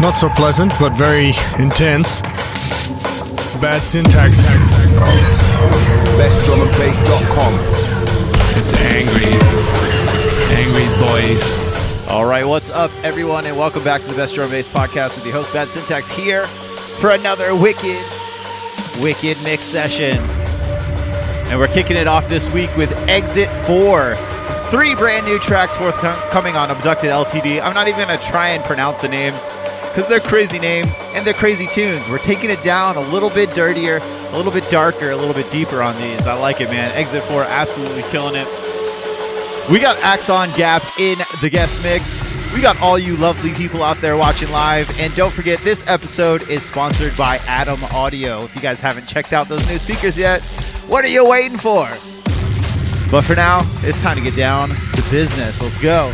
Not 0.00 0.14
so 0.16 0.28
pleasant, 0.28 0.72
but 0.78 0.92
very 0.92 1.32
intense. 1.58 2.20
Bad 3.60 3.82
syntax. 3.82 4.40
BestDrumAndBass.com. 6.14 7.54
It's 8.56 8.72
angry. 8.94 9.34
Angry 10.54 10.86
boys. 11.00 12.08
All 12.08 12.26
right, 12.26 12.44
what's 12.44 12.70
up, 12.70 12.92
everyone, 13.02 13.44
and 13.46 13.56
welcome 13.56 13.82
back 13.82 14.02
to 14.02 14.06
the 14.06 14.14
Best 14.14 14.36
Drum 14.36 14.44
and 14.44 14.52
Bass 14.52 14.68
podcast 14.68 15.16
with 15.16 15.24
your 15.24 15.34
host, 15.34 15.52
Bad 15.52 15.66
Syntax, 15.66 16.10
here 16.16 16.44
for 16.44 17.10
another 17.10 17.54
wicked, 17.54 17.98
wicked 19.02 19.36
mix 19.42 19.64
session. 19.64 20.16
And 21.50 21.58
we're 21.58 21.66
kicking 21.68 21.96
it 21.96 22.06
off 22.06 22.28
this 22.28 22.52
week 22.52 22.74
with 22.76 22.92
Exit 23.08 23.48
4. 23.66 24.37
Three 24.70 24.94
brand 24.94 25.24
new 25.24 25.38
tracks 25.38 25.74
forthcoming 25.78 26.54
on 26.54 26.70
Abducted 26.70 27.08
LTD. 27.08 27.62
I'm 27.62 27.72
not 27.72 27.88
even 27.88 28.06
going 28.06 28.18
to 28.18 28.24
try 28.26 28.48
and 28.48 28.62
pronounce 28.64 29.00
the 29.00 29.08
names 29.08 29.42
because 29.88 30.06
they're 30.08 30.20
crazy 30.20 30.58
names 30.58 30.94
and 31.14 31.26
they're 31.26 31.32
crazy 31.32 31.66
tunes. 31.68 32.06
We're 32.06 32.18
taking 32.18 32.50
it 32.50 32.62
down 32.62 32.96
a 32.96 33.00
little 33.00 33.30
bit 33.30 33.48
dirtier, 33.52 33.96
a 33.96 34.36
little 34.36 34.52
bit 34.52 34.68
darker, 34.68 35.10
a 35.10 35.16
little 35.16 35.32
bit 35.32 35.50
deeper 35.50 35.80
on 35.80 35.96
these. 35.96 36.20
I 36.26 36.34
like 36.34 36.60
it, 36.60 36.68
man. 36.68 36.92
Exit 36.94 37.22
4 37.22 37.44
absolutely 37.44 38.02
killing 38.10 38.34
it. 38.36 38.46
We 39.72 39.80
got 39.80 39.96
Axon 40.02 40.50
Gap 40.54 40.82
in 41.00 41.16
the 41.40 41.48
guest 41.48 41.82
mix. 41.82 42.54
We 42.54 42.60
got 42.60 42.78
all 42.82 42.98
you 42.98 43.16
lovely 43.16 43.54
people 43.54 43.82
out 43.82 43.96
there 44.02 44.18
watching 44.18 44.50
live. 44.50 44.86
And 45.00 45.14
don't 45.14 45.32
forget, 45.32 45.58
this 45.60 45.82
episode 45.86 46.46
is 46.50 46.62
sponsored 46.62 47.16
by 47.16 47.38
Adam 47.46 47.82
Audio. 47.94 48.44
If 48.44 48.54
you 48.54 48.60
guys 48.60 48.80
haven't 48.80 49.06
checked 49.06 49.32
out 49.32 49.48
those 49.48 49.66
new 49.66 49.78
speakers 49.78 50.18
yet, 50.18 50.42
what 50.88 51.06
are 51.06 51.08
you 51.08 51.26
waiting 51.26 51.56
for? 51.56 51.88
But 53.10 53.24
for 53.24 53.34
now, 53.34 53.60
it's 53.82 54.00
time 54.02 54.16
to 54.16 54.22
get 54.22 54.36
down 54.36 54.68
to 54.68 55.02
business. 55.10 55.60
Let's 55.62 55.82
go. 55.82 56.12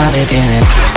I've 0.00 0.14
been 0.14 0.34
in 0.34 0.62
it. 0.62 0.87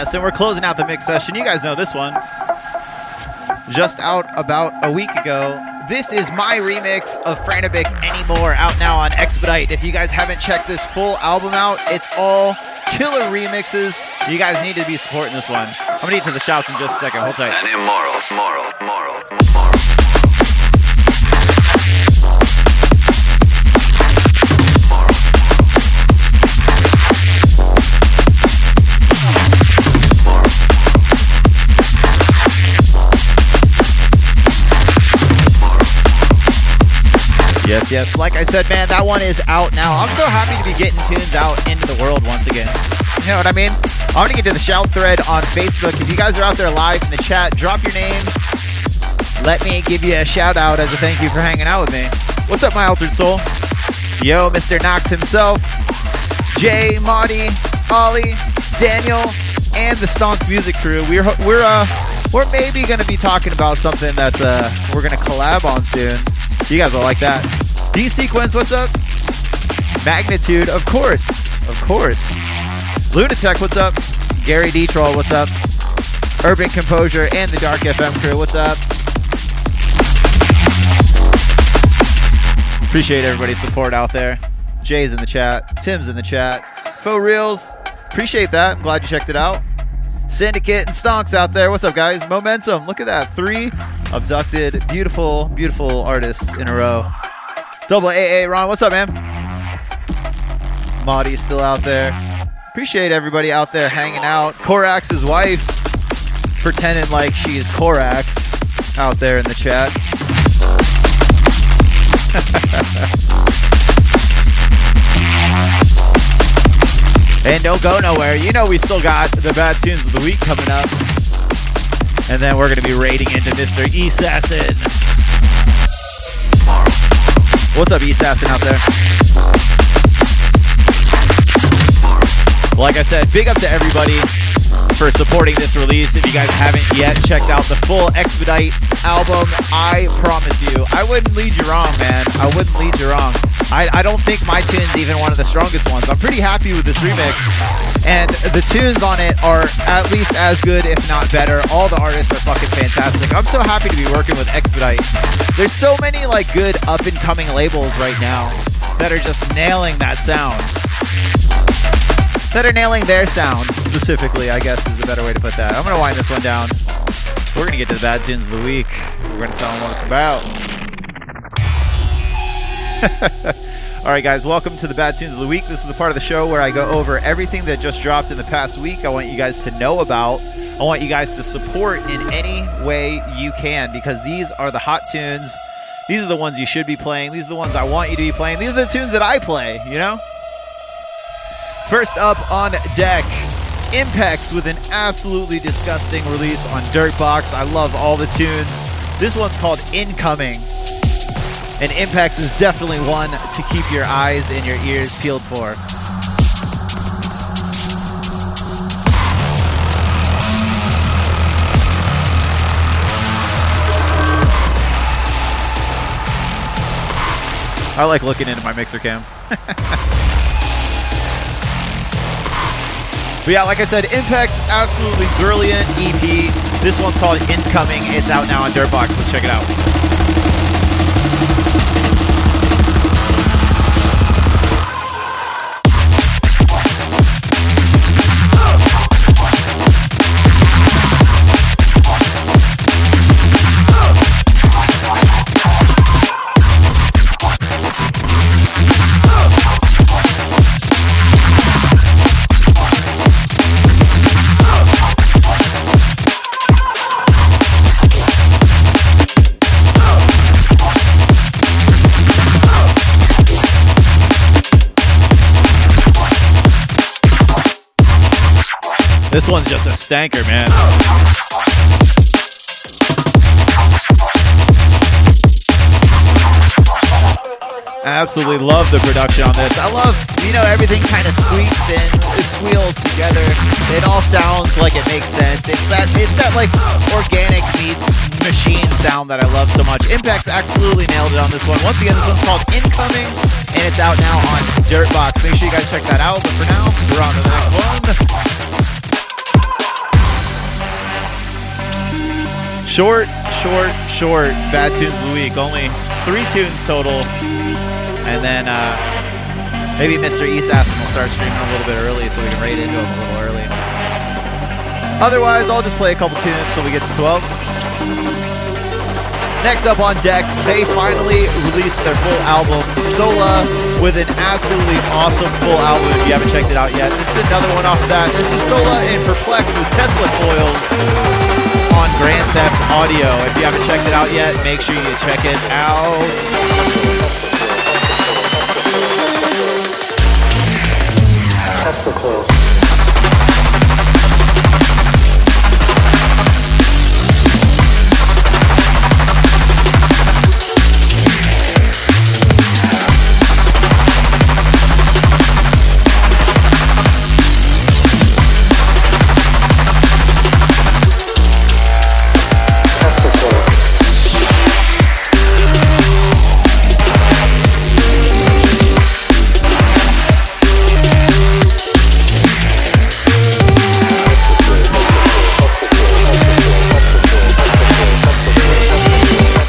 Yes, 0.00 0.14
and 0.14 0.22
we're 0.22 0.30
closing 0.30 0.64
out 0.64 0.78
the 0.78 0.86
mix 0.86 1.04
session. 1.04 1.34
You 1.34 1.44
guys 1.44 1.62
know 1.62 1.74
this 1.74 1.92
one. 1.92 2.14
Just 3.68 4.00
out 4.00 4.24
about 4.34 4.72
a 4.82 4.90
week 4.90 5.14
ago. 5.14 5.62
This 5.90 6.10
is 6.10 6.30
my 6.30 6.56
remix 6.56 7.18
of 7.24 7.38
Franabic 7.40 7.84
Anymore 8.02 8.54
out 8.54 8.78
now 8.78 8.96
on 8.96 9.12
Expedite. 9.12 9.70
If 9.70 9.84
you 9.84 9.92
guys 9.92 10.10
haven't 10.10 10.40
checked 10.40 10.68
this 10.68 10.82
full 10.86 11.18
album 11.18 11.52
out, 11.52 11.80
it's 11.88 12.08
all 12.16 12.54
killer 12.92 13.28
remixes. 13.28 14.00
You 14.32 14.38
guys 14.38 14.64
need 14.64 14.80
to 14.82 14.88
be 14.88 14.96
supporting 14.96 15.34
this 15.34 15.50
one. 15.50 15.68
I'm 15.86 16.00
gonna 16.00 16.12
get 16.12 16.24
to 16.24 16.30
the 16.30 16.40
shouts 16.40 16.70
in 16.70 16.76
just 16.78 16.96
a 16.96 16.98
second. 16.98 17.20
Hold 17.20 17.34
tight. 17.34 17.52
An 17.52 17.68
immoral, 17.68 18.16
moral, 18.32 18.72
moral, 18.80 19.22
moral. 19.28 19.49
Yes, 37.70 37.88
yes. 37.92 38.16
Like 38.16 38.34
I 38.34 38.42
said, 38.42 38.68
man, 38.68 38.88
that 38.88 39.06
one 39.06 39.22
is 39.22 39.40
out 39.46 39.72
now. 39.78 39.94
I'm 39.94 40.10
so 40.18 40.26
happy 40.26 40.58
to 40.58 40.64
be 40.66 40.74
getting 40.74 40.98
tunes 41.06 41.38
out 41.38 41.54
into 41.70 41.86
the 41.86 41.94
world 42.02 42.26
once 42.26 42.42
again. 42.50 42.66
You 43.22 43.30
know 43.30 43.38
what 43.38 43.46
I 43.46 43.54
mean? 43.54 43.70
I'm 44.10 44.26
gonna 44.26 44.34
get 44.34 44.42
to 44.50 44.52
the 44.52 44.58
shout 44.58 44.90
thread 44.90 45.20
on 45.30 45.46
Facebook. 45.54 45.94
If 46.02 46.10
you 46.10 46.16
guys 46.16 46.36
are 46.36 46.42
out 46.42 46.58
there 46.58 46.68
live 46.68 47.00
in 47.04 47.10
the 47.14 47.22
chat, 47.22 47.54
drop 47.54 47.78
your 47.86 47.94
name. 47.94 48.18
Let 49.46 49.62
me 49.62 49.86
give 49.86 50.02
you 50.02 50.18
a 50.18 50.24
shout 50.24 50.56
out 50.56 50.80
as 50.80 50.92
a 50.92 50.96
thank 50.96 51.22
you 51.22 51.30
for 51.30 51.38
hanging 51.38 51.70
out 51.70 51.86
with 51.86 51.94
me. 51.94 52.10
What's 52.50 52.64
up, 52.64 52.74
my 52.74 52.86
altered 52.86 53.14
soul? 53.14 53.38
Yo, 54.18 54.50
Mr. 54.50 54.82
Knox 54.82 55.06
himself, 55.06 55.62
Jay, 56.58 56.98
Marty, 56.98 57.54
Ollie, 57.86 58.34
Daniel, 58.82 59.30
and 59.78 59.94
the 60.02 60.10
Stonks 60.10 60.42
music 60.48 60.74
crew. 60.82 61.06
We're 61.06 61.22
we're 61.46 61.62
uh 61.62 61.86
we're 62.34 62.50
maybe 62.50 62.82
gonna 62.82 63.06
be 63.06 63.16
talking 63.16 63.52
about 63.52 63.78
something 63.78 64.12
that 64.16 64.34
uh 64.42 64.66
we're 64.92 65.06
gonna 65.06 65.22
collab 65.22 65.64
on 65.64 65.84
soon. 65.84 66.18
You 66.68 66.78
guys 66.78 66.92
will 66.92 67.00
like 67.00 67.18
that. 67.18 67.42
D 67.92 68.08
sequence, 68.08 68.54
what's 68.54 68.72
up? 68.72 68.88
Magnitude, 70.04 70.68
of 70.68 70.84
course, 70.86 71.28
of 71.68 71.76
course. 71.84 72.22
Lunatech, 73.12 73.60
what's 73.60 73.76
up? 73.76 73.94
Gary 74.46 74.70
D 74.70 74.86
Troll, 74.86 75.14
what's 75.16 75.32
up? 75.32 75.48
Urban 76.44 76.68
Composure 76.68 77.28
and 77.34 77.50
the 77.50 77.58
Dark 77.58 77.80
FM 77.80 78.12
crew, 78.20 78.36
what's 78.36 78.54
up? 78.54 78.78
Appreciate 82.88 83.24
everybody's 83.24 83.60
support 83.60 83.92
out 83.92 84.12
there. 84.12 84.38
Jay's 84.82 85.12
in 85.12 85.18
the 85.18 85.26
chat, 85.26 85.82
Tim's 85.82 86.08
in 86.08 86.16
the 86.16 86.22
chat, 86.22 86.98
Faux 87.02 87.20
Reels, 87.20 87.68
appreciate 88.10 88.50
that. 88.52 88.76
I'm 88.76 88.82
glad 88.82 89.02
you 89.02 89.08
checked 89.08 89.28
it 89.28 89.36
out. 89.36 89.62
Syndicate 90.28 90.86
and 90.86 90.94
Stonks 90.94 91.34
out 91.34 91.52
there. 91.52 91.70
What's 91.70 91.82
up, 91.82 91.94
guys? 91.96 92.26
Momentum. 92.28 92.86
Look 92.86 93.00
at 93.00 93.06
that. 93.06 93.34
Three 93.34 93.70
abducted, 94.12 94.84
beautiful, 94.88 95.48
beautiful 95.48 96.02
artists 96.02 96.54
in 96.54 96.68
a 96.68 96.74
row. 96.74 97.10
Double 97.88 98.08
AA 98.08 98.44
Ron. 98.46 98.68
What's 98.68 98.82
up, 98.82 98.92
man? 98.92 99.08
Maudie's 101.04 101.42
still 101.42 101.60
out 101.60 101.82
there. 101.82 102.12
Appreciate 102.70 103.12
everybody 103.12 103.50
out 103.50 103.72
there 103.72 103.88
hanging 103.88 104.24
out. 104.24 104.54
Korax's 104.54 105.24
wife 105.24 105.64
pretending 106.60 107.10
like 107.10 107.34
she's 107.34 107.64
Korax 107.68 108.98
out 108.98 109.18
there 109.18 109.38
in 109.38 109.44
the 109.44 109.54
chat. 109.54 109.90
And 117.42 117.62
don't 117.62 117.80
go 117.80 117.98
nowhere. 117.98 118.36
You 118.36 118.52
know 118.52 118.66
we 118.66 118.76
still 118.76 119.00
got 119.00 119.30
the 119.32 119.52
bad 119.54 119.76
tunes 119.82 120.04
of 120.04 120.12
the 120.12 120.20
week 120.20 120.38
coming 120.40 120.68
up. 120.68 120.90
And 122.30 122.40
then 122.40 122.56
we're 122.56 122.68
gonna 122.68 122.80
be 122.82 122.94
raiding 122.94 123.28
into 123.32 123.50
Mr. 123.50 123.84
Assassin. 124.06 124.76
What's 127.76 127.90
up, 127.90 128.02
Assassin 128.02 128.48
out 128.48 128.60
there? 128.60 128.78
Like 132.78 132.96
I 132.96 133.02
said, 133.02 133.32
big 133.32 133.48
up 133.48 133.58
to 133.58 133.68
everybody 133.68 134.20
for 135.00 135.10
supporting 135.10 135.54
this 135.54 135.74
release. 135.76 136.14
If 136.14 136.26
you 136.26 136.32
guys 136.32 136.50
haven't 136.60 136.84
yet 136.92 137.16
checked 137.24 137.48
out 137.48 137.64
the 137.64 137.76
full 137.88 138.12
Expedite 138.12 138.76
album, 139.02 139.48
I 139.72 140.12
promise 140.20 140.60
you, 140.60 140.84
I 140.92 141.08
wouldn't 141.08 141.34
lead 141.34 141.56
you 141.56 141.64
wrong, 141.64 141.88
man. 141.96 142.20
I 142.36 142.52
wouldn't 142.52 142.76
lead 142.76 143.00
you 143.00 143.08
wrong. 143.08 143.32
I, 143.72 143.88
I 143.94 144.02
don't 144.02 144.20
think 144.20 144.44
my 144.44 144.60
tune's 144.60 144.94
even 145.00 145.16
one 145.16 145.32
of 145.32 145.38
the 145.38 145.48
strongest 145.48 145.90
ones. 145.90 146.04
I'm 146.10 146.18
pretty 146.18 146.36
happy 146.36 146.74
with 146.74 146.84
this 146.84 146.98
remix. 146.98 147.32
And 148.04 148.28
the 148.52 148.60
tunes 148.60 149.02
on 149.02 149.20
it 149.20 149.42
are 149.42 149.64
at 149.88 150.04
least 150.12 150.36
as 150.36 150.60
good, 150.60 150.84
if 150.84 151.08
not 151.08 151.32
better. 151.32 151.62
All 151.72 151.88
the 151.88 151.98
artists 151.98 152.30
are 152.36 152.44
fucking 152.44 152.68
fantastic. 152.68 153.32
I'm 153.32 153.46
so 153.46 153.60
happy 153.60 153.88
to 153.88 153.96
be 153.96 154.04
working 154.12 154.36
with 154.36 154.52
Expedite. 154.52 155.00
There's 155.56 155.72
so 155.72 155.96
many 156.02 156.26
like 156.26 156.52
good 156.52 156.76
up 156.84 157.06
and 157.08 157.16
coming 157.16 157.48
labels 157.56 157.96
right 157.96 158.20
now 158.20 158.52
that 159.00 159.12
are 159.12 159.18
just 159.18 159.48
nailing 159.54 159.96
that 159.96 160.18
sound 160.20 160.60
that 162.52 162.66
are 162.66 162.72
nailing 162.72 163.04
their 163.04 163.28
sound 163.28 163.64
specifically, 163.76 164.50
I 164.50 164.58
guess 164.58 164.84
is 164.88 164.98
a 164.98 165.06
better 165.06 165.22
way 165.22 165.32
to 165.32 165.40
put 165.40 165.54
that. 165.54 165.72
I'm 165.74 165.84
going 165.84 165.94
to 165.94 166.00
wind 166.00 166.16
this 166.16 166.28
one 166.28 166.40
down. 166.40 166.68
We're 167.54 167.62
going 167.62 167.72
to 167.72 167.78
get 167.78 167.88
to 167.88 167.94
the 167.94 168.00
bad 168.00 168.24
tunes 168.24 168.42
of 168.42 168.50
the 168.50 168.66
week. 168.66 168.88
We're 169.30 169.36
going 169.36 169.52
to 169.52 169.56
tell 169.56 169.70
them 169.70 169.82
what 169.82 169.92
it's 169.92 170.06
about. 170.06 170.42
All 174.04 174.10
right, 174.10 174.24
guys, 174.24 174.44
welcome 174.44 174.76
to 174.78 174.88
the 174.88 174.94
bad 174.94 175.16
tunes 175.16 175.34
of 175.34 175.38
the 175.38 175.46
week. 175.46 175.64
This 175.68 175.82
is 175.82 175.86
the 175.86 175.94
part 175.94 176.10
of 176.10 176.16
the 176.16 176.20
show 176.20 176.48
where 176.48 176.60
I 176.60 176.72
go 176.72 176.90
over 176.90 177.18
everything 177.18 177.66
that 177.66 177.78
just 177.78 178.02
dropped 178.02 178.32
in 178.32 178.36
the 178.36 178.44
past 178.44 178.78
week. 178.78 179.04
I 179.04 179.10
want 179.10 179.28
you 179.28 179.36
guys 179.36 179.62
to 179.62 179.70
know 179.78 180.00
about. 180.00 180.40
I 180.40 180.82
want 180.82 181.02
you 181.02 181.08
guys 181.08 181.32
to 181.34 181.44
support 181.44 182.00
in 182.10 182.20
any 182.32 182.62
way 182.84 183.22
you 183.36 183.52
can 183.52 183.92
because 183.92 184.22
these 184.24 184.50
are 184.52 184.72
the 184.72 184.78
hot 184.80 185.02
tunes. 185.12 185.54
These 186.08 186.22
are 186.22 186.26
the 186.26 186.36
ones 186.36 186.58
you 186.58 186.66
should 186.66 186.86
be 186.86 186.96
playing. 186.96 187.30
These 187.30 187.46
are 187.46 187.50
the 187.50 187.56
ones 187.56 187.76
I 187.76 187.84
want 187.84 188.10
you 188.10 188.16
to 188.16 188.22
be 188.22 188.32
playing. 188.32 188.58
These 188.58 188.70
are 188.70 188.84
the 188.84 188.86
tunes 188.86 189.12
that 189.12 189.22
I 189.22 189.38
play, 189.38 189.80
you 189.86 189.98
know? 189.98 190.18
First 191.90 192.16
up 192.18 192.48
on 192.52 192.70
deck, 192.94 193.24
Impex 193.90 194.54
with 194.54 194.66
an 194.66 194.76
absolutely 194.92 195.58
disgusting 195.58 196.24
release 196.30 196.64
on 196.66 196.82
Dirtbox. 196.94 197.52
I 197.52 197.64
love 197.64 197.96
all 197.96 198.16
the 198.16 198.26
tunes. 198.26 199.18
This 199.18 199.34
one's 199.34 199.58
called 199.58 199.80
Incoming. 199.92 200.54
And 201.80 201.90
Impex 201.90 202.38
is 202.38 202.56
definitely 202.60 203.00
one 203.00 203.30
to 203.30 203.64
keep 203.70 203.90
your 203.90 204.04
eyes 204.04 204.48
and 204.52 204.64
your 204.64 204.76
ears 204.84 205.18
peeled 205.18 205.42
for. 205.42 205.74
I 217.98 218.04
like 218.04 218.22
looking 218.22 218.46
into 218.46 218.62
my 218.62 218.72
mixer 218.74 219.00
cam. 219.00 219.24
But 223.50 223.54
yeah, 223.54 223.62
like 223.64 223.80
I 223.80 223.84
said, 223.84 224.04
Impex 224.04 224.60
absolutely 224.68 225.26
brilliant 225.36 225.84
EP. 225.98 226.54
This 226.84 227.02
one's 227.02 227.18
called 227.18 227.42
Incoming. 227.50 228.02
It's 228.14 228.30
out 228.30 228.46
now 228.46 228.62
on 228.62 228.70
Dirtbox. 228.70 229.08
Let's 229.08 229.28
check 229.28 229.42
it 229.42 229.50
out. 229.50 230.19
This 269.30 269.46
one's 269.46 269.70
just 269.70 269.86
a 269.86 269.94
stanker, 269.94 270.42
man. 270.42 270.66
Absolutely 278.02 278.58
love 278.58 278.90
the 278.90 278.98
production 279.06 279.46
on 279.46 279.54
this. 279.54 279.78
I 279.78 279.86
love, 279.94 280.18
you 280.42 280.50
know, 280.50 280.66
everything 280.66 280.98
kind 281.06 281.22
of 281.30 281.34
squeaks 281.46 281.78
and 281.94 282.10
it 282.34 282.42
squeals 282.42 282.98
together. 282.98 283.46
It 283.94 284.02
all 284.02 284.18
sounds 284.18 284.74
like 284.82 284.98
it 284.98 285.06
makes 285.06 285.30
sense. 285.30 285.62
It's 285.70 285.86
that, 285.94 286.10
it's 286.18 286.34
that 286.34 286.50
like 286.58 286.74
organic 287.14 287.62
meets 287.78 288.02
machine 288.42 288.82
sound 288.98 289.30
that 289.30 289.38
I 289.38 289.48
love 289.54 289.70
so 289.70 289.86
much. 289.86 290.02
Impex 290.10 290.50
absolutely 290.50 291.06
nailed 291.14 291.30
it 291.30 291.38
on 291.38 291.54
this 291.54 291.62
one. 291.70 291.78
Once 291.86 292.02
again, 292.02 292.18
this 292.18 292.26
one's 292.26 292.42
called 292.42 292.66
Incoming 292.74 293.30
and 293.78 293.82
it's 293.86 294.02
out 294.02 294.18
now 294.18 294.42
on 294.58 294.60
Dirtbox. 294.90 295.38
Make 295.46 295.54
sure 295.54 295.70
you 295.70 295.74
guys 295.76 295.86
check 295.86 296.02
that 296.10 296.18
out. 296.18 296.42
But 296.42 296.54
for 296.58 296.66
now, 296.66 296.90
we're 297.14 297.22
on 297.22 297.30
to 297.30 297.42
the 297.46 297.52
next 297.54 297.70
one. 297.78 298.69
Short, 302.90 303.30
short, 303.62 303.94
short 304.10 304.50
bad 304.74 304.90
tunes 304.98 305.14
of 305.14 305.30
the 305.30 305.34
week. 305.38 305.54
Only 305.54 305.86
three 306.26 306.42
tunes 306.50 306.74
total. 306.82 307.22
And 308.26 308.42
then 308.42 308.66
uh, 308.66 308.98
maybe 309.94 310.18
Mr. 310.18 310.42
East 310.42 310.66
Assassin 310.66 310.98
will 310.98 311.06
start 311.14 311.30
streaming 311.30 311.54
a 311.54 311.68
little 311.70 311.86
bit 311.86 312.02
early 312.02 312.26
so 312.26 312.42
we 312.42 312.50
can 312.50 312.58
raid 312.58 312.82
into 312.82 312.90
him 312.90 313.06
a 313.06 313.14
little 313.14 313.46
early. 313.46 313.66
Otherwise, 315.22 315.70
I'll 315.70 315.86
just 315.86 316.02
play 316.02 316.10
a 316.10 316.18
couple 316.18 316.34
tunes 316.42 316.66
till 316.74 316.82
we 316.82 316.90
get 316.90 316.98
to 316.98 317.14
12. 317.14 317.38
Next 319.62 319.86
up 319.86 320.02
on 320.02 320.18
deck, 320.26 320.42
they 320.66 320.82
finally 320.90 321.46
released 321.70 322.02
their 322.02 322.18
full 322.26 322.40
album, 322.42 322.82
Sola, 323.14 323.70
with 324.02 324.18
an 324.18 324.26
absolutely 324.34 324.98
awesome 325.14 325.52
full 325.62 325.78
album 325.78 326.10
if 326.18 326.26
you 326.26 326.34
haven't 326.34 326.50
checked 326.50 326.74
it 326.74 326.76
out 326.76 326.90
yet. 326.98 327.14
This 327.22 327.30
is 327.38 327.46
another 327.54 327.70
one 327.78 327.86
off 327.86 328.02
of 328.02 328.10
that. 328.10 328.34
This 328.34 328.50
is 328.50 328.58
Sola 328.66 328.98
and 329.06 329.22
Perplex 329.22 329.70
with 329.78 329.86
Tesla 329.94 330.26
Coils 330.42 331.59
on 331.94 332.10
Grand 332.18 332.50
Theft 332.52 332.80
Audio. 332.90 333.28
If 333.46 333.56
you 333.56 333.64
haven't 333.64 333.84
checked 333.86 334.06
it 334.06 334.12
out 334.12 334.32
yet, 334.32 334.54
make 334.64 334.80
sure 334.80 334.94
you 334.94 335.14
check 335.18 335.44
it 335.44 335.58
out. 335.70 336.20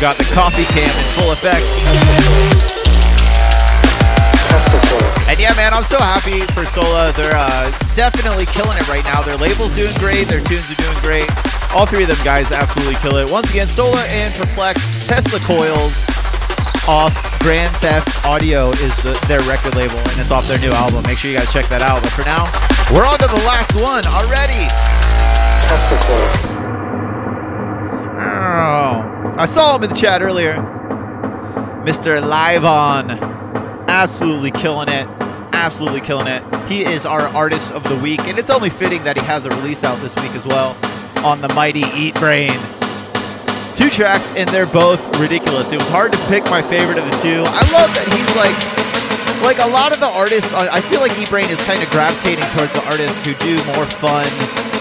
Got 0.01 0.17
the 0.17 0.25
coffee 0.33 0.65
cam 0.65 0.89
in 0.89 1.05
full 1.13 1.31
effect. 1.31 1.61
And 5.29 5.39
yeah, 5.39 5.53
man, 5.53 5.75
I'm 5.75 5.83
so 5.83 5.99
happy 5.99 6.41
for 6.57 6.65
Sola. 6.65 7.13
They're 7.15 7.37
uh, 7.37 7.69
definitely 7.93 8.47
killing 8.47 8.77
it 8.81 8.89
right 8.89 9.03
now. 9.05 9.21
Their 9.21 9.37
label's 9.37 9.75
doing 9.75 9.93
great. 9.99 10.27
Their 10.27 10.41
tunes 10.41 10.71
are 10.71 10.81
doing 10.81 10.97
great. 11.05 11.29
All 11.77 11.85
three 11.85 12.01
of 12.01 12.09
them 12.09 12.17
guys 12.25 12.51
absolutely 12.51 12.95
kill 12.95 13.17
it. 13.17 13.29
Once 13.29 13.51
again, 13.51 13.67
Sola 13.67 14.01
and 14.09 14.33
Perplex, 14.33 15.07
Tesla 15.07 15.39
Coils 15.39 16.01
off 16.89 17.13
Grand 17.39 17.69
Theft 17.77 18.25
Audio 18.25 18.71
is 18.81 18.95
the, 19.03 19.13
their 19.27 19.41
record 19.41 19.75
label, 19.75 19.99
and 19.99 20.17
it's 20.17 20.31
off 20.31 20.47
their 20.47 20.59
new 20.59 20.71
album. 20.71 21.03
Make 21.05 21.19
sure 21.19 21.29
you 21.29 21.37
guys 21.37 21.53
check 21.53 21.69
that 21.69 21.83
out. 21.83 22.01
But 22.01 22.11
for 22.11 22.25
now, 22.25 22.49
we're 22.89 23.05
on 23.05 23.19
to 23.19 23.27
the 23.29 23.43
last 23.45 23.77
one 23.77 24.05
already. 24.09 24.65
Oh, 25.69 26.50
I 28.43 29.45
saw 29.45 29.75
him 29.75 29.83
in 29.83 29.89
the 29.89 29.95
chat 29.95 30.21
earlier. 30.21 30.55
Mr. 31.85 32.21
Live 32.21 32.65
On. 32.65 33.09
Absolutely 33.89 34.51
killing 34.51 34.89
it. 34.89 35.07
Absolutely 35.53 36.01
killing 36.01 36.27
it. 36.27 36.43
He 36.69 36.83
is 36.85 37.05
our 37.05 37.21
artist 37.21 37.71
of 37.71 37.83
the 37.83 37.95
week, 37.95 38.21
and 38.21 38.39
it's 38.39 38.49
only 38.49 38.69
fitting 38.69 39.03
that 39.03 39.17
he 39.17 39.23
has 39.25 39.45
a 39.45 39.49
release 39.49 39.83
out 39.83 40.01
this 40.01 40.15
week 40.15 40.31
as 40.31 40.45
well 40.45 40.77
on 41.25 41.41
the 41.41 41.49
mighty 41.49 41.83
Eat 41.93 42.15
Brain. 42.15 42.59
Two 43.73 43.89
tracks, 43.89 44.31
and 44.31 44.49
they're 44.49 44.65
both 44.65 45.01
ridiculous. 45.19 45.71
It 45.71 45.79
was 45.79 45.89
hard 45.89 46.11
to 46.11 46.17
pick 46.27 46.43
my 46.45 46.61
favorite 46.61 46.97
of 46.97 47.05
the 47.05 47.17
two. 47.21 47.43
I 47.45 47.61
love 47.71 47.89
that 47.93 48.05
he's 48.09 48.35
like, 48.35 48.57
like 49.43 49.59
a 49.65 49.71
lot 49.71 49.91
of 49.91 49.99
the 49.99 50.09
artists. 50.09 50.53
I 50.53 50.77
I 50.77 50.81
feel 50.81 50.99
like 50.99 51.17
Eat 51.17 51.29
Brain 51.29 51.49
is 51.49 51.63
kind 51.65 51.81
of 51.81 51.89
gravitating 51.91 52.45
towards 52.57 52.73
the 52.73 52.83
artists 52.85 53.25
who 53.25 53.33
do 53.35 53.55
more 53.73 53.85
fun, 53.85 54.25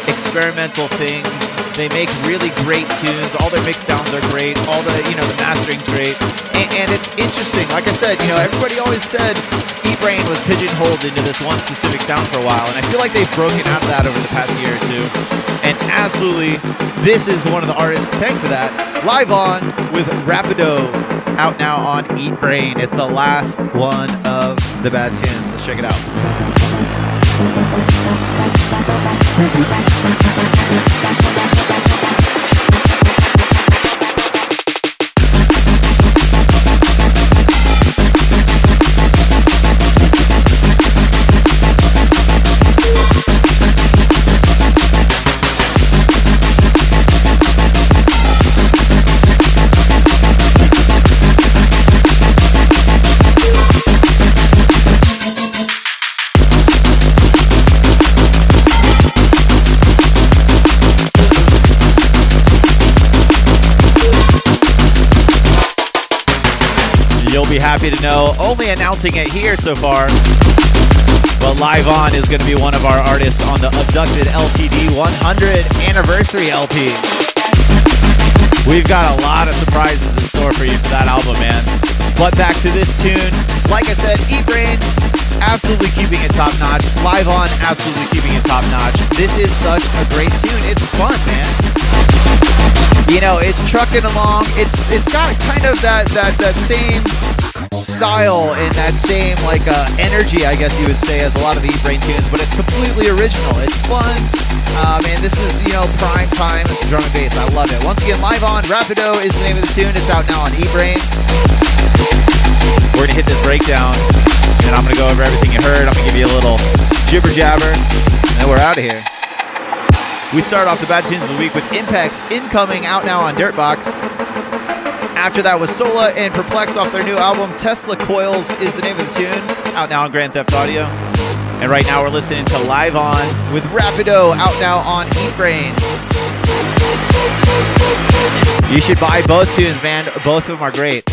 experimental 0.09 0.87
things. 0.97 1.50
They 1.81 1.89
make 1.97 2.13
really 2.29 2.53
great 2.61 2.85
tunes. 3.01 3.33
All 3.41 3.49
their 3.49 3.65
mix 3.65 3.89
downs 3.89 4.13
are 4.13 4.21
great. 4.29 4.53
All 4.69 4.85
the 4.85 4.93
you 5.09 5.17
know 5.17 5.25
the 5.25 5.39
mastering's 5.41 5.89
great, 5.89 6.13
and, 6.53 6.69
and 6.77 6.89
it's 6.93 7.09
interesting. 7.17 7.65
Like 7.73 7.89
I 7.89 7.97
said, 7.97 8.21
you 8.21 8.29
know 8.29 8.37
everybody 8.37 8.77
always 8.77 9.01
said 9.01 9.33
Eat 9.89 9.97
Brain 10.05 10.21
was 10.29 10.37
pigeonholed 10.45 11.01
into 11.09 11.25
this 11.25 11.41
one 11.41 11.59
specific 11.61 12.03
sound 12.03 12.29
for 12.29 12.37
a 12.37 12.45
while, 12.45 12.69
and 12.69 12.77
I 12.77 12.85
feel 12.93 13.01
like 13.01 13.17
they've 13.17 13.33
broken 13.33 13.65
out 13.73 13.81
of 13.81 13.89
that 13.89 14.05
over 14.05 14.13
the 14.13 14.29
past 14.29 14.53
year 14.61 14.77
or 14.77 14.83
two. 14.93 15.05
And 15.65 15.73
absolutely, 15.89 16.61
this 17.01 17.29
is 17.33 17.49
one 17.49 17.65
of 17.65 17.69
the 17.73 17.81
artists. 17.81 18.13
Thank 18.21 18.39
for 18.41 18.49
that. 18.53 18.69
Live 19.09 19.33
on 19.33 19.65
with 19.97 20.05
Rapido, 20.29 20.93
out 21.41 21.59
now 21.59 21.81
on 21.81 22.05
Eat 22.21 22.39
Brain. 22.41 22.79
It's 22.79 22.93
the 22.93 23.09
last 23.09 23.57
one 23.73 24.13
of 24.29 24.61
the 24.85 24.91
bad 24.93 25.17
tunes. 25.17 25.47
Let's 25.49 25.65
check 25.65 25.79
it 25.79 25.89
out. 25.89 27.20
You'll 27.41 27.49
be 29.49 29.71
happy 67.71 67.87
to 67.87 68.03
know, 68.03 68.35
only 68.43 68.67
announcing 68.75 69.15
it 69.15 69.31
here 69.31 69.55
so 69.55 69.79
far, 69.79 70.11
but 71.39 71.55
Live 71.63 71.87
On 71.87 72.11
is 72.19 72.27
going 72.27 72.43
to 72.43 72.51
be 72.51 72.59
one 72.59 72.75
of 72.75 72.83
our 72.83 72.99
artists 73.07 73.47
on 73.47 73.63
the 73.63 73.71
Abducted 73.71 74.27
LTD 74.27 74.91
100 74.99 75.07
anniversary 75.87 76.51
LP. 76.51 76.91
We've 78.67 78.83
got 78.91 79.07
a 79.15 79.23
lot 79.23 79.47
of 79.47 79.55
surprises 79.55 80.03
in 80.03 80.27
store 80.35 80.51
for 80.51 80.67
you 80.67 80.75
for 80.83 80.99
that 80.99 81.07
album, 81.07 81.39
man. 81.39 81.63
But 82.19 82.35
back 82.35 82.59
to 82.67 82.75
this 82.75 82.91
tune. 82.99 83.31
Like 83.71 83.87
I 83.87 83.95
said, 83.95 84.19
Eatbrain, 84.27 84.75
absolutely 85.39 85.95
keeping 85.95 86.19
it 86.27 86.35
top 86.35 86.51
notch. 86.59 86.83
Live 87.07 87.31
On, 87.31 87.47
absolutely 87.63 88.11
keeping 88.11 88.35
it 88.35 88.43
top 88.51 88.67
notch. 88.75 88.99
This 89.15 89.39
is 89.39 89.47
such 89.55 89.87
a 89.95 90.05
great 90.11 90.35
tune. 90.43 90.65
It's 90.67 90.83
fun, 90.99 91.15
man. 91.31 91.47
You 93.15 93.23
know, 93.23 93.39
it's 93.39 93.63
trucking 93.71 94.03
along. 94.03 94.51
It's 94.59 94.91
it's 94.91 95.07
got 95.07 95.39
kind 95.47 95.71
of 95.71 95.79
that 95.87 96.11
that 96.19 96.35
that 96.43 96.59
same 96.67 97.03
style 97.83 98.53
and 98.61 98.73
that 98.77 98.95
same 98.97 99.37
like 99.49 99.65
uh, 99.65 99.89
energy, 99.97 100.45
I 100.45 100.55
guess 100.57 100.77
you 100.81 100.87
would 100.87 101.01
say, 101.01 101.21
as 101.25 101.33
a 101.37 101.43
lot 101.43 101.57
of 101.57 101.63
the 101.65 101.73
Eatbrain 101.73 102.01
tunes, 102.05 102.25
but 102.29 102.41
it's 102.41 102.53
completely 102.53 103.09
original. 103.09 103.57
It's 103.65 103.77
fun. 103.89 104.17
Um, 104.81 105.03
and 105.05 105.19
this 105.21 105.35
is, 105.35 105.53
you 105.67 105.75
know, 105.75 105.85
prime 105.99 106.31
time 106.39 106.65
drum 106.89 107.03
and 107.03 107.15
bass. 107.15 107.35
I 107.37 107.49
love 107.53 107.69
it. 107.73 107.81
Once 107.85 108.01
again, 108.07 108.21
live 108.23 108.45
on 108.47 108.63
Rapido 108.71 109.19
is 109.21 109.35
the 109.35 109.45
name 109.45 109.59
of 109.59 109.65
the 109.67 109.73
tune. 109.75 109.93
It's 109.93 110.09
out 110.09 110.25
now 110.31 110.41
on 110.47 110.53
Eatbrain. 110.57 111.01
We're 112.97 113.09
gonna 113.09 113.19
hit 113.19 113.27
this 113.27 113.41
breakdown, 113.43 113.93
and 114.69 114.73
I'm 114.77 114.85
gonna 114.85 114.97
go 114.97 115.09
over 115.09 115.25
everything 115.25 115.53
you 115.53 115.61
heard. 115.61 115.85
I'm 115.89 115.97
gonna 115.97 116.09
give 116.09 116.17
you 116.17 116.29
a 116.29 116.35
little 116.37 116.57
jibber 117.11 117.33
jabber, 117.33 117.69
and 117.69 118.37
then 118.39 118.47
we're 118.49 118.63
out 118.63 118.79
of 118.79 118.85
here. 118.85 119.03
We 120.33 120.43
start 120.43 120.69
off 120.69 120.81
the 120.81 120.87
bad 120.87 121.05
tunes 121.09 121.23
of 121.23 121.29
the 121.29 121.39
week 121.39 121.55
with 121.55 121.65
Impex 121.75 122.31
incoming 122.31 122.87
out 122.87 123.05
now 123.05 123.21
on 123.21 123.35
Dirtbox. 123.35 124.40
After 125.21 125.43
that 125.43 125.61
was 125.61 125.69
Sola 125.69 126.13
and 126.13 126.33
Perplex 126.33 126.79
off 126.79 126.95
their 126.95 127.05
new 127.05 127.19
album 127.19 127.55
Tesla 127.59 127.95
Coils 127.95 128.49
is 128.53 128.75
the 128.75 128.81
name 128.81 128.99
of 128.99 129.07
the 129.07 129.13
tune 129.13 129.77
out 129.77 129.91
now 129.91 130.05
on 130.05 130.11
Grand 130.11 130.33
Theft 130.33 130.55
Audio. 130.55 130.85
And 131.61 131.71
right 131.71 131.85
now 131.85 132.03
we're 132.03 132.09
listening 132.09 132.47
to 132.47 132.59
Live 132.61 132.97
On 132.97 133.21
with 133.53 133.63
Rapido 133.65 134.35
out 134.35 134.59
now 134.61 134.79
on 134.79 135.07
Eat 135.09 135.37
Brain. 135.37 135.75
You 138.73 138.81
should 138.81 138.99
buy 138.99 139.21
both 139.29 139.55
tunes, 139.55 139.81
man. 139.83 140.07
Both 140.25 140.49
of 140.49 140.57
them 140.57 140.63
are 140.63 140.73
great. 140.73 141.05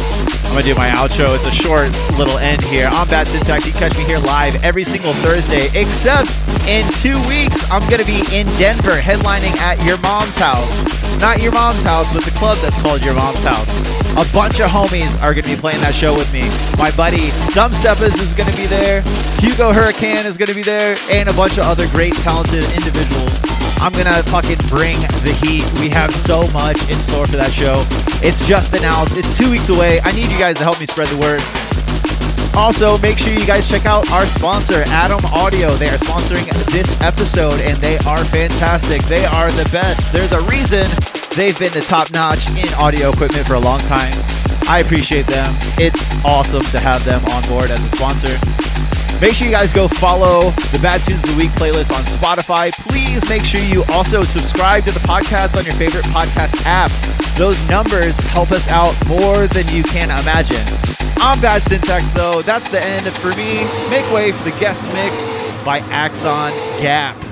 I'm 0.48 0.56
gonna 0.56 0.64
do 0.64 0.76
my 0.76 0.90
outro. 0.96 1.36
It's 1.36 1.46
a 1.46 1.52
short 1.52 1.92
little 2.18 2.38
end 2.40 2.62
here. 2.64 2.88
I'm 2.92 3.08
Bad 3.08 3.28
Syntax. 3.28 3.68
You 3.68 3.74
catch 3.74 3.98
me 3.98 4.06
here 4.06 4.20
live 4.20 4.64
every 4.64 4.84
single 4.84 5.12
Thursday, 5.22 5.68
except 5.80 6.32
in 6.68 6.88
two 7.04 7.20
weeks, 7.28 7.70
I'm 7.70 7.84
gonna 7.92 8.08
be 8.08 8.24
in 8.32 8.48
Denver 8.56 8.96
headlining 8.96 9.56
at 9.60 9.78
your 9.84 9.98
mom's 10.00 10.38
house. 10.38 10.72
Not 11.20 11.42
your 11.42 11.52
mom's 11.52 11.84
house, 11.84 12.12
but 12.14 12.24
the 12.24 12.32
club 12.32 12.58
that's 12.60 12.80
called 12.82 13.04
your 13.04 13.14
mom's 13.14 13.44
house. 13.44 13.70
A 14.16 14.26
bunch 14.34 14.60
of 14.60 14.72
homies 14.72 15.12
are 15.22 15.34
gonna 15.34 15.48
be 15.48 15.60
playing 15.60 15.82
that 15.82 15.94
show 15.94 16.14
with 16.16 16.32
me. 16.32 16.48
My 16.80 16.92
buddy 16.96 17.30
Dumbsteppers 17.52 18.16
is 18.18 18.34
gonna 18.34 18.56
be 18.56 18.66
there. 18.66 19.02
Hugo 19.44 19.74
Hurricane 19.74 20.26
is 20.26 20.38
gonna 20.38 20.56
be 20.56 20.64
there, 20.64 20.98
and 21.12 21.30
a 21.30 21.34
bunch 21.34 21.58
of 21.58 21.66
other 21.66 21.88
great 21.90 22.14
talented 22.24 22.64
individuals. 22.72 23.57
I'm 23.80 23.92
gonna 23.94 24.24
fucking 24.34 24.58
bring 24.68 24.98
the 25.24 25.34
heat. 25.42 25.64
We 25.80 25.90
have 25.90 26.14
so 26.14 26.48
much 26.52 26.82
in 26.90 26.98
store 26.98 27.26
for 27.26 27.38
that 27.38 27.52
show. 27.52 27.86
It's 28.26 28.46
just 28.46 28.74
announced. 28.74 29.18
It's 29.18 29.38
two 29.38 29.50
weeks 29.50 29.70
away. 29.70 30.00
I 30.04 30.12
need 30.12 30.32
you 30.32 30.40
guys 30.40 30.58
to 30.58 30.64
help 30.64 30.80
me 30.80 30.86
spread 30.86 31.08
the 31.08 31.18
word. 31.18 31.42
Also, 32.58 32.98
make 33.06 33.20
sure 33.20 33.32
you 33.32 33.46
guys 33.46 33.70
check 33.70 33.86
out 33.86 34.10
our 34.10 34.26
sponsor, 34.26 34.82
Adam 34.90 35.22
Audio. 35.30 35.70
They 35.78 35.90
are 35.94 36.02
sponsoring 36.02 36.50
this 36.74 36.90
episode 37.02 37.62
and 37.62 37.78
they 37.78 37.98
are 38.10 38.26
fantastic. 38.34 39.04
They 39.06 39.26
are 39.26 39.52
the 39.54 39.70
best. 39.70 40.12
There's 40.12 40.34
a 40.34 40.42
reason 40.50 40.90
they've 41.38 41.58
been 41.60 41.72
the 41.72 41.86
top 41.86 42.10
notch 42.12 42.50
in 42.58 42.68
audio 42.82 43.14
equipment 43.14 43.46
for 43.46 43.54
a 43.54 43.60
long 43.62 43.80
time. 43.86 44.14
I 44.68 44.82
appreciate 44.84 45.28
them. 45.28 45.54
It's 45.78 46.02
awesome 46.26 46.66
to 46.74 46.80
have 46.80 47.06
them 47.06 47.24
on 47.30 47.46
board 47.48 47.70
as 47.70 47.78
a 47.78 47.96
sponsor. 47.96 48.34
Make 49.20 49.34
sure 49.34 49.48
you 49.48 49.54
guys 49.54 49.74
go 49.74 49.88
follow 49.88 50.52
the 50.72 50.80
Bad 50.80 51.02
Tunes 51.02 51.24
of 51.24 51.32
the 51.32 51.38
Week 51.38 51.50
playlist 51.52 51.92
on 51.92 52.04
Spotify. 52.04 52.72
Please 52.88 53.28
make 53.28 53.42
sure 53.42 53.60
you 53.62 53.84
also 53.94 54.22
subscribe 54.22 54.84
to 54.84 54.92
the 54.92 55.00
podcast 55.00 55.58
on 55.58 55.66
your 55.66 55.74
favorite 55.74 56.06
podcast 56.06 56.62
app. 56.68 56.92
Those 57.36 57.58
numbers 57.68 58.18
help 58.30 58.52
us 58.52 58.70
out 58.70 58.94
more 59.08 59.48
than 59.48 59.68
you 59.70 59.82
can 59.82 60.12
imagine. 60.22 60.62
I'm 61.18 61.42
Bad 61.42 61.64
Syntax, 61.64 62.08
though. 62.10 62.44
That's 62.44 62.70
the 62.70 62.86
end 62.86 63.08
for 63.08 63.30
me. 63.30 63.66
Make 63.90 64.06
way 64.14 64.32
for 64.34 64.44
the 64.44 64.56
guest 64.60 64.84
mix 64.94 65.16
by 65.66 65.80
Axon 65.90 66.52
Gap. 66.80 67.27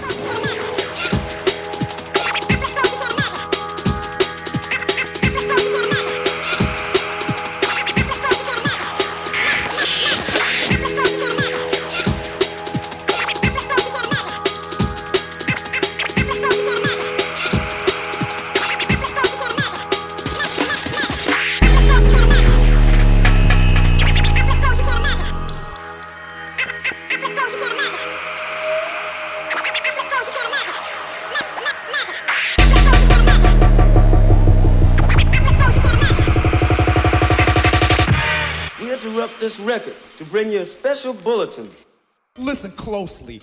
Bring 40.36 40.52
you 40.52 40.60
a 40.60 40.66
special 40.66 41.14
bulletin. 41.14 41.72
Listen 42.38 42.70
closely. 42.72 43.40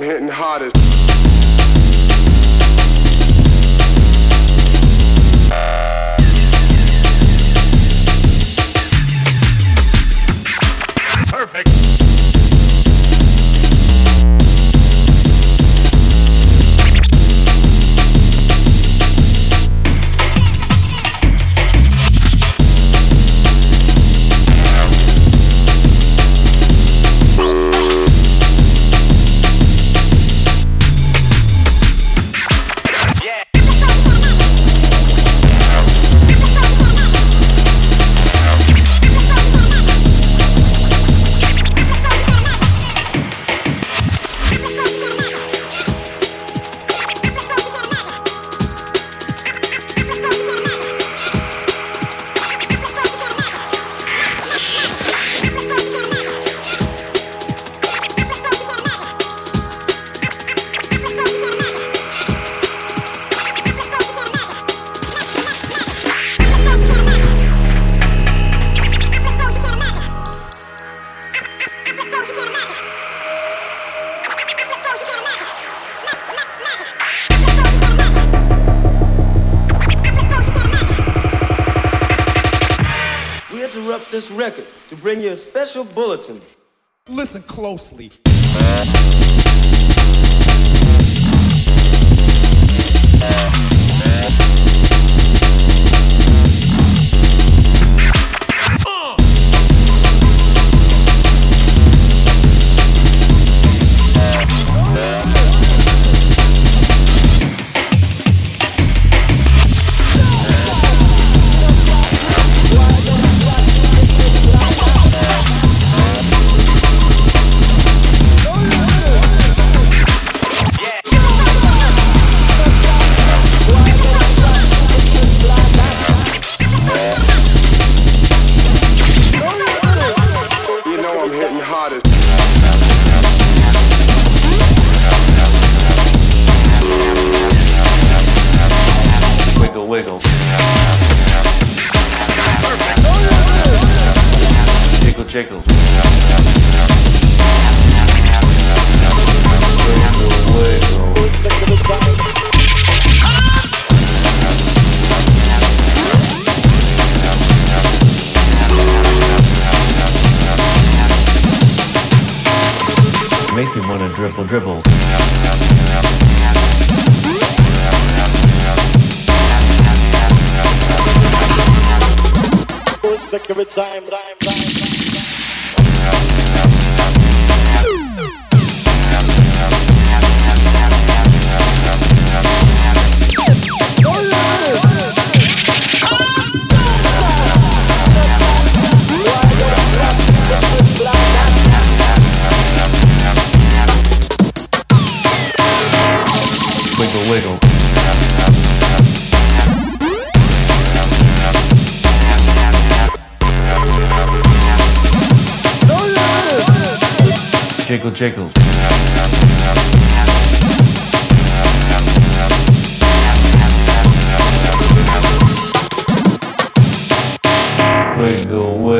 I'm 0.00 0.06
hitting 0.06 0.28
hardest. 0.28 0.79
Special 85.70 85.84
bulletin. 85.94 86.42
Listen 87.06 87.42
closely. 87.42 88.10
makes 163.60 163.76
me 163.76 163.82
want 163.82 164.00
to 164.00 164.08
dribble, 164.16 164.44
dribble. 164.44 164.82
Time, 173.70 174.06
time, 174.06 174.36
time, 174.40 174.56
time. 176.10 176.39
Jiggle, 208.00 208.12
jiggle. 208.12 208.50
Wiggle, 218.18 218.78
wiggle. 218.78 218.99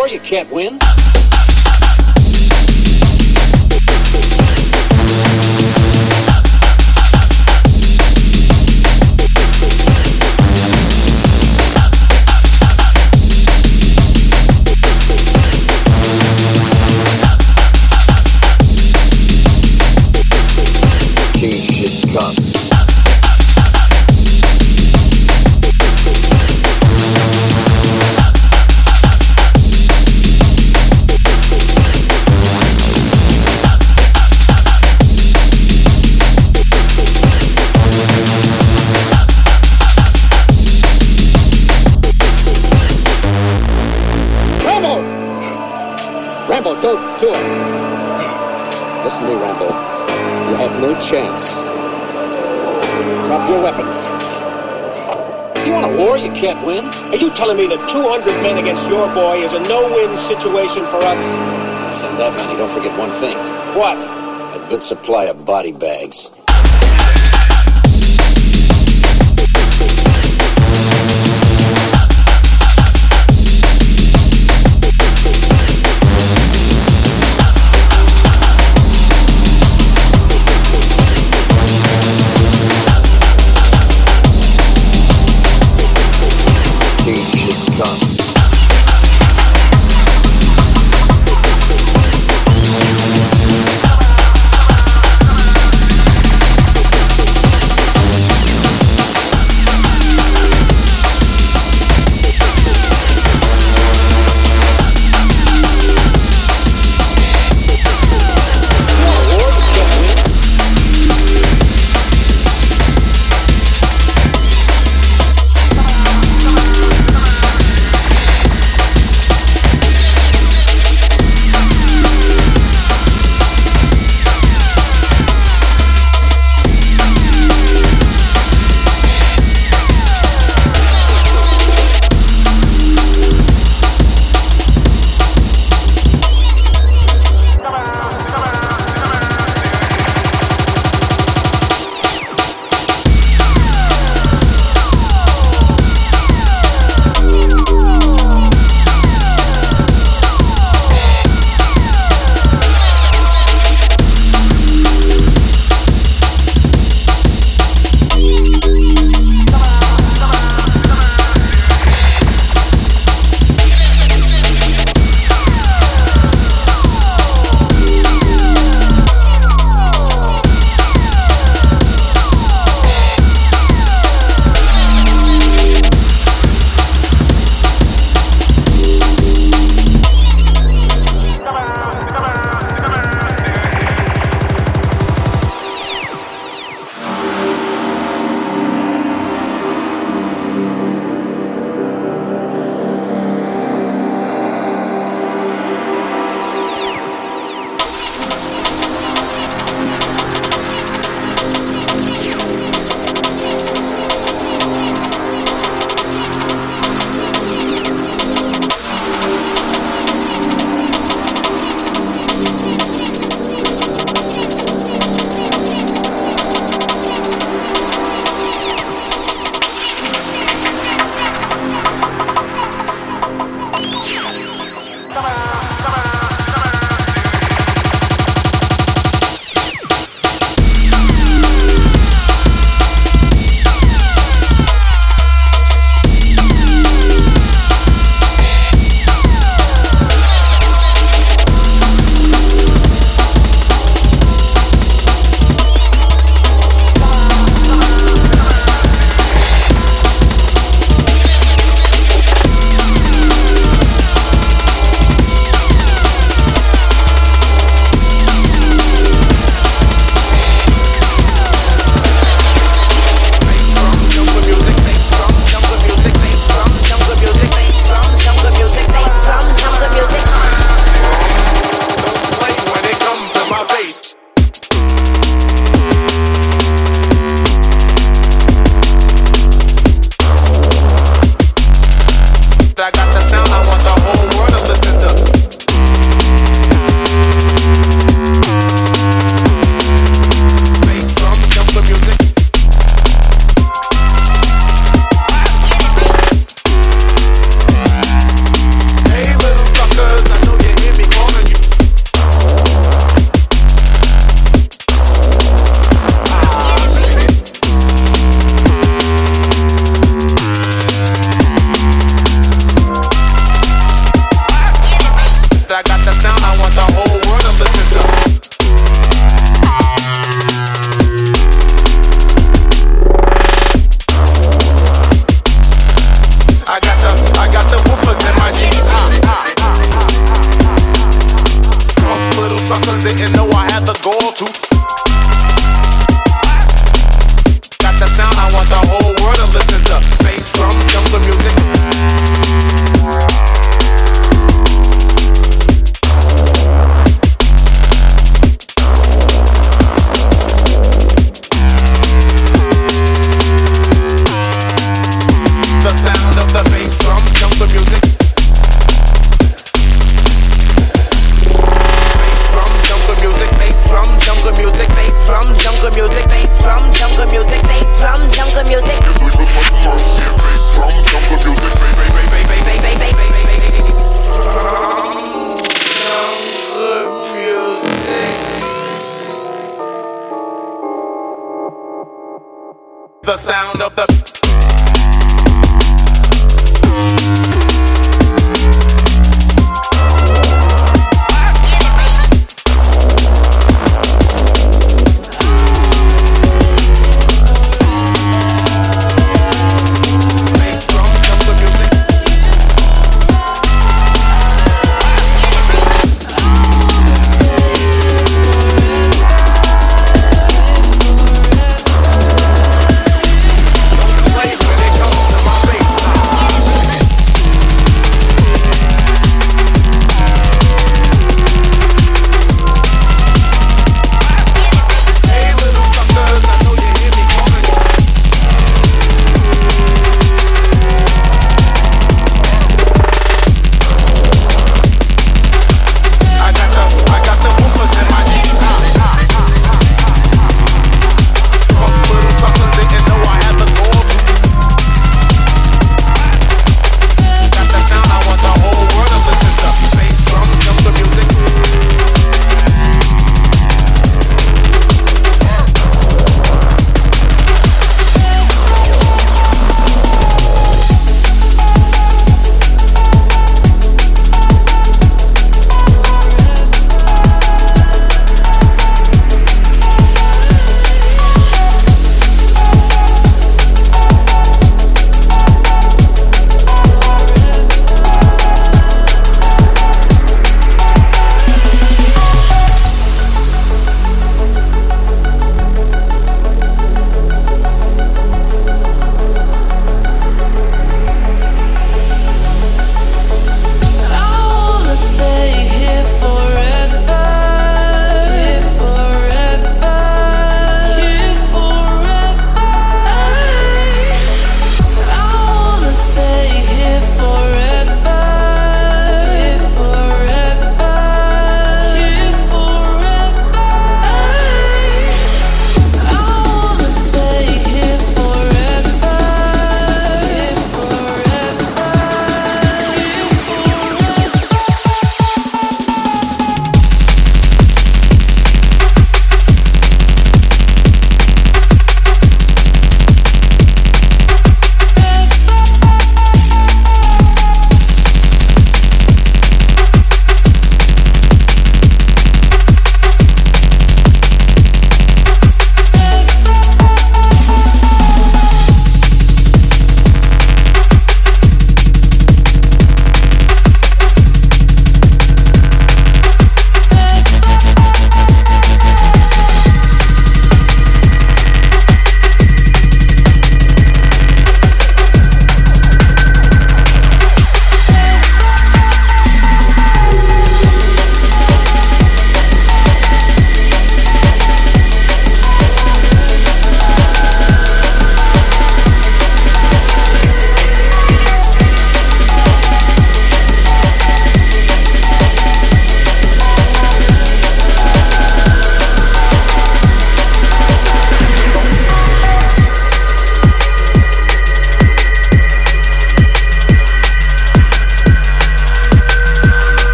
score, 0.00 0.08
you 0.08 0.20
can't 0.20 0.50
win. 0.50 0.89
Chance. 51.10 51.66
Drop 53.26 53.48
your 53.48 53.60
weapon. 53.60 53.84
You 55.66 55.72
want 55.72 55.92
a 55.92 55.98
war 55.98 56.16
you 56.16 56.30
can't 56.32 56.64
win? 56.64 56.84
Are 57.10 57.16
you 57.16 57.30
telling 57.30 57.56
me 57.56 57.66
that 57.66 57.90
200 57.90 58.42
men 58.42 58.58
against 58.58 58.86
your 58.86 59.12
boy 59.12 59.38
is 59.38 59.52
a 59.52 59.60
no-win 59.68 60.16
situation 60.16 60.86
for 60.86 60.98
us? 61.02 61.18
Send 61.98 62.16
that 62.16 62.32
money. 62.38 62.56
Don't 62.56 62.70
forget 62.70 62.96
one 62.96 63.10
thing. 63.10 63.36
What? 63.74 63.98
A 64.54 64.64
good 64.70 64.84
supply 64.84 65.24
of 65.24 65.44
body 65.44 65.72
bags. 65.72 66.30